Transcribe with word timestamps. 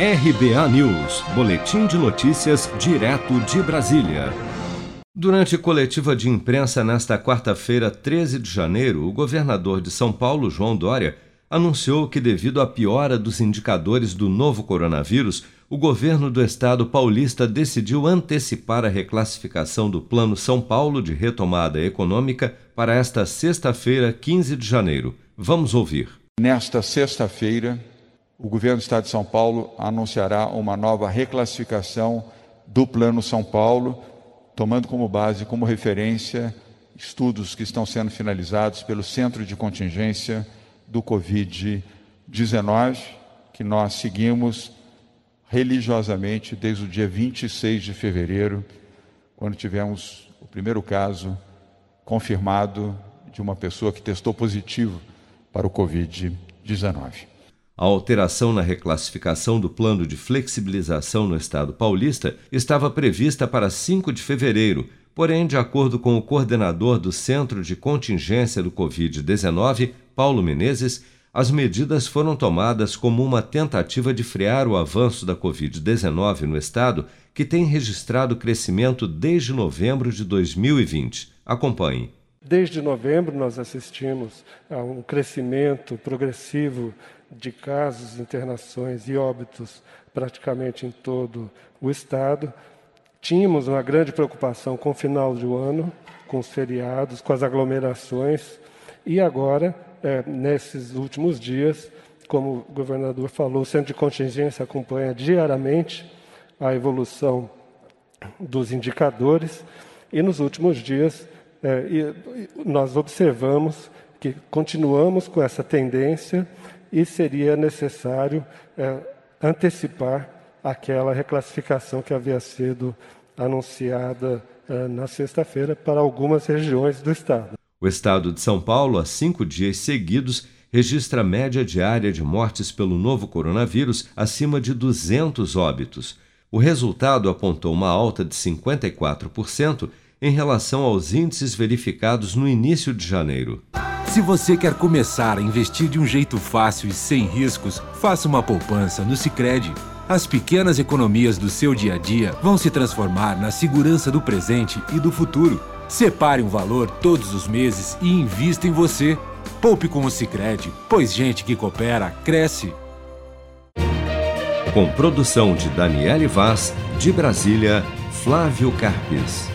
RBA 0.00 0.68
News, 0.68 1.24
Boletim 1.34 1.88
de 1.88 1.98
Notícias, 1.98 2.70
direto 2.78 3.40
de 3.40 3.60
Brasília. 3.60 4.32
Durante 5.12 5.58
coletiva 5.58 6.14
de 6.14 6.28
imprensa 6.28 6.84
nesta 6.84 7.18
quarta-feira, 7.18 7.90
13 7.90 8.38
de 8.38 8.48
janeiro, 8.48 9.08
o 9.08 9.12
governador 9.12 9.80
de 9.80 9.90
São 9.90 10.12
Paulo, 10.12 10.48
João 10.48 10.76
Dória, 10.76 11.16
anunciou 11.50 12.06
que, 12.06 12.20
devido 12.20 12.60
à 12.60 12.66
piora 12.68 13.18
dos 13.18 13.40
indicadores 13.40 14.14
do 14.14 14.28
novo 14.28 14.62
coronavírus, 14.62 15.44
o 15.68 15.76
governo 15.76 16.30
do 16.30 16.44
estado 16.44 16.86
paulista 16.86 17.44
decidiu 17.44 18.06
antecipar 18.06 18.84
a 18.84 18.88
reclassificação 18.88 19.90
do 19.90 20.00
Plano 20.00 20.36
São 20.36 20.60
Paulo 20.60 21.02
de 21.02 21.12
Retomada 21.12 21.80
Econômica 21.80 22.54
para 22.72 22.94
esta 22.94 23.26
sexta-feira, 23.26 24.12
15 24.12 24.54
de 24.54 24.64
janeiro. 24.64 25.16
Vamos 25.36 25.74
ouvir. 25.74 26.08
Nesta 26.40 26.82
sexta-feira, 26.82 27.80
o 28.38 28.48
governo 28.48 28.76
do 28.76 28.82
estado 28.82 29.02
de 29.04 29.10
São 29.10 29.24
Paulo 29.24 29.74
anunciará 29.76 30.46
uma 30.46 30.76
nova 30.76 31.10
reclassificação 31.10 32.24
do 32.64 32.86
Plano 32.86 33.20
São 33.20 33.42
Paulo, 33.42 34.00
tomando 34.54 34.86
como 34.86 35.08
base, 35.08 35.44
como 35.44 35.64
referência, 35.64 36.54
estudos 36.94 37.56
que 37.56 37.64
estão 37.64 37.84
sendo 37.84 38.12
finalizados 38.12 38.84
pelo 38.84 39.02
Centro 39.02 39.44
de 39.44 39.56
Contingência 39.56 40.46
do 40.86 41.02
Covid-19, 41.02 42.98
que 43.52 43.64
nós 43.64 43.94
seguimos 43.94 44.70
religiosamente 45.48 46.54
desde 46.54 46.84
o 46.84 46.88
dia 46.88 47.08
26 47.08 47.82
de 47.82 47.92
fevereiro, 47.92 48.64
quando 49.36 49.56
tivemos 49.56 50.30
o 50.40 50.46
primeiro 50.46 50.80
caso 50.80 51.36
confirmado 52.04 52.96
de 53.32 53.42
uma 53.42 53.56
pessoa 53.56 53.92
que 53.92 54.00
testou 54.00 54.32
positivo 54.32 55.00
para 55.52 55.66
o 55.66 55.70
Covid-19. 55.70 57.37
A 57.78 57.84
alteração 57.84 58.52
na 58.52 58.60
reclassificação 58.60 59.60
do 59.60 59.70
plano 59.70 60.04
de 60.04 60.16
flexibilização 60.16 61.28
no 61.28 61.36
estado 61.36 61.72
paulista 61.72 62.36
estava 62.50 62.90
prevista 62.90 63.46
para 63.46 63.70
5 63.70 64.12
de 64.12 64.20
fevereiro, 64.20 64.88
porém, 65.14 65.46
de 65.46 65.56
acordo 65.56 65.96
com 65.96 66.16
o 66.16 66.22
coordenador 66.22 66.98
do 66.98 67.12
Centro 67.12 67.62
de 67.62 67.76
Contingência 67.76 68.64
do 68.64 68.72
Covid-19, 68.72 69.92
Paulo 70.16 70.42
Menezes, 70.42 71.04
as 71.32 71.52
medidas 71.52 72.08
foram 72.08 72.34
tomadas 72.34 72.96
como 72.96 73.24
uma 73.24 73.40
tentativa 73.40 74.12
de 74.12 74.24
frear 74.24 74.66
o 74.66 74.76
avanço 74.76 75.24
da 75.24 75.36
Covid-19 75.36 76.40
no 76.42 76.56
estado, 76.56 77.06
que 77.32 77.44
tem 77.44 77.64
registrado 77.64 78.34
crescimento 78.34 79.06
desde 79.06 79.52
novembro 79.52 80.10
de 80.10 80.24
2020. 80.24 81.32
Acompanhe. 81.46 82.17
Desde 82.48 82.80
novembro, 82.80 83.36
nós 83.36 83.58
assistimos 83.58 84.42
a 84.70 84.78
um 84.78 85.02
crescimento 85.02 85.98
progressivo 85.98 86.94
de 87.30 87.52
casos, 87.52 88.18
internações 88.18 89.06
e 89.06 89.18
óbitos 89.18 89.82
praticamente 90.14 90.86
em 90.86 90.90
todo 90.90 91.50
o 91.78 91.90
estado. 91.90 92.50
Tínhamos 93.20 93.68
uma 93.68 93.82
grande 93.82 94.12
preocupação 94.12 94.78
com 94.78 94.88
o 94.88 94.94
final 94.94 95.34
do 95.34 95.58
ano, 95.58 95.92
com 96.26 96.38
os 96.38 96.48
feriados, 96.48 97.20
com 97.20 97.34
as 97.34 97.42
aglomerações, 97.42 98.58
e 99.04 99.20
agora, 99.20 99.74
é, 100.02 100.24
nesses 100.26 100.94
últimos 100.94 101.38
dias, 101.38 101.92
como 102.28 102.64
o 102.66 102.72
governador 102.72 103.28
falou, 103.28 103.60
o 103.60 103.66
centro 103.66 103.88
de 103.88 104.00
contingência 104.00 104.62
acompanha 104.62 105.14
diariamente 105.14 106.10
a 106.58 106.74
evolução 106.74 107.50
dos 108.40 108.72
indicadores, 108.72 109.62
e 110.10 110.22
nos 110.22 110.40
últimos 110.40 110.78
dias 110.78 111.28
é, 111.62 112.14
nós 112.64 112.96
observamos 112.96 113.90
que 114.20 114.34
continuamos 114.50 115.28
com 115.28 115.42
essa 115.42 115.62
tendência 115.62 116.46
e 116.92 117.04
seria 117.04 117.56
necessário 117.56 118.44
é, 118.76 118.98
antecipar 119.42 120.28
aquela 120.62 121.12
reclassificação 121.12 122.02
que 122.02 122.12
havia 122.12 122.40
sido 122.40 122.94
anunciada 123.36 124.42
é, 124.68 124.88
na 124.88 125.06
sexta-feira 125.06 125.76
para 125.76 126.00
algumas 126.00 126.46
regiões 126.46 127.00
do 127.00 127.12
estado. 127.12 127.52
O 127.80 127.86
estado 127.86 128.32
de 128.32 128.40
São 128.40 128.60
Paulo, 128.60 128.98
há 128.98 129.04
cinco 129.04 129.46
dias 129.46 129.78
seguidos, 129.78 130.48
registra 130.72 131.22
média 131.22 131.64
diária 131.64 132.12
de 132.12 132.22
mortes 132.22 132.72
pelo 132.72 132.98
novo 132.98 133.28
coronavírus 133.28 134.08
acima 134.16 134.60
de 134.60 134.74
200 134.74 135.54
óbitos. 135.56 136.18
O 136.50 136.58
resultado 136.58 137.28
apontou 137.28 137.72
uma 137.72 137.88
alta 137.88 138.24
de 138.24 138.34
54% 138.34 139.88
em 140.20 140.30
relação 140.30 140.82
aos 140.82 141.12
índices 141.12 141.54
verificados 141.54 142.34
no 142.34 142.48
início 142.48 142.92
de 142.92 143.06
janeiro. 143.06 143.62
Se 144.06 144.20
você 144.20 144.56
quer 144.56 144.74
começar 144.74 145.38
a 145.38 145.42
investir 145.42 145.88
de 145.88 145.98
um 145.98 146.06
jeito 146.06 146.38
fácil 146.38 146.88
e 146.88 146.92
sem 146.92 147.26
riscos, 147.26 147.80
faça 148.00 148.26
uma 148.26 148.42
poupança 148.42 149.04
no 149.04 149.16
Sicredi. 149.16 149.72
As 150.08 150.26
pequenas 150.26 150.78
economias 150.78 151.36
do 151.36 151.50
seu 151.50 151.74
dia 151.74 151.94
a 151.94 151.98
dia 151.98 152.32
vão 152.42 152.56
se 152.56 152.70
transformar 152.70 153.38
na 153.38 153.50
segurança 153.50 154.10
do 154.10 154.20
presente 154.20 154.82
e 154.94 154.98
do 154.98 155.12
futuro. 155.12 155.62
Separe 155.88 156.42
um 156.42 156.48
valor 156.48 156.90
todos 156.90 157.34
os 157.34 157.46
meses 157.46 157.96
e 158.00 158.10
invista 158.10 158.66
em 158.66 158.72
você. 158.72 159.18
Poupe 159.60 159.86
com 159.86 160.04
o 160.04 160.10
Sicredi, 160.10 160.72
pois 160.88 161.12
gente 161.12 161.44
que 161.44 161.54
coopera 161.54 162.10
cresce. 162.24 162.72
Com 164.72 164.90
produção 164.92 165.54
de 165.54 165.68
Daniele 165.70 166.26
Vaz, 166.26 166.72
de 166.98 167.12
Brasília, 167.12 167.84
Flávio 168.10 168.72
Carpes. 168.72 169.48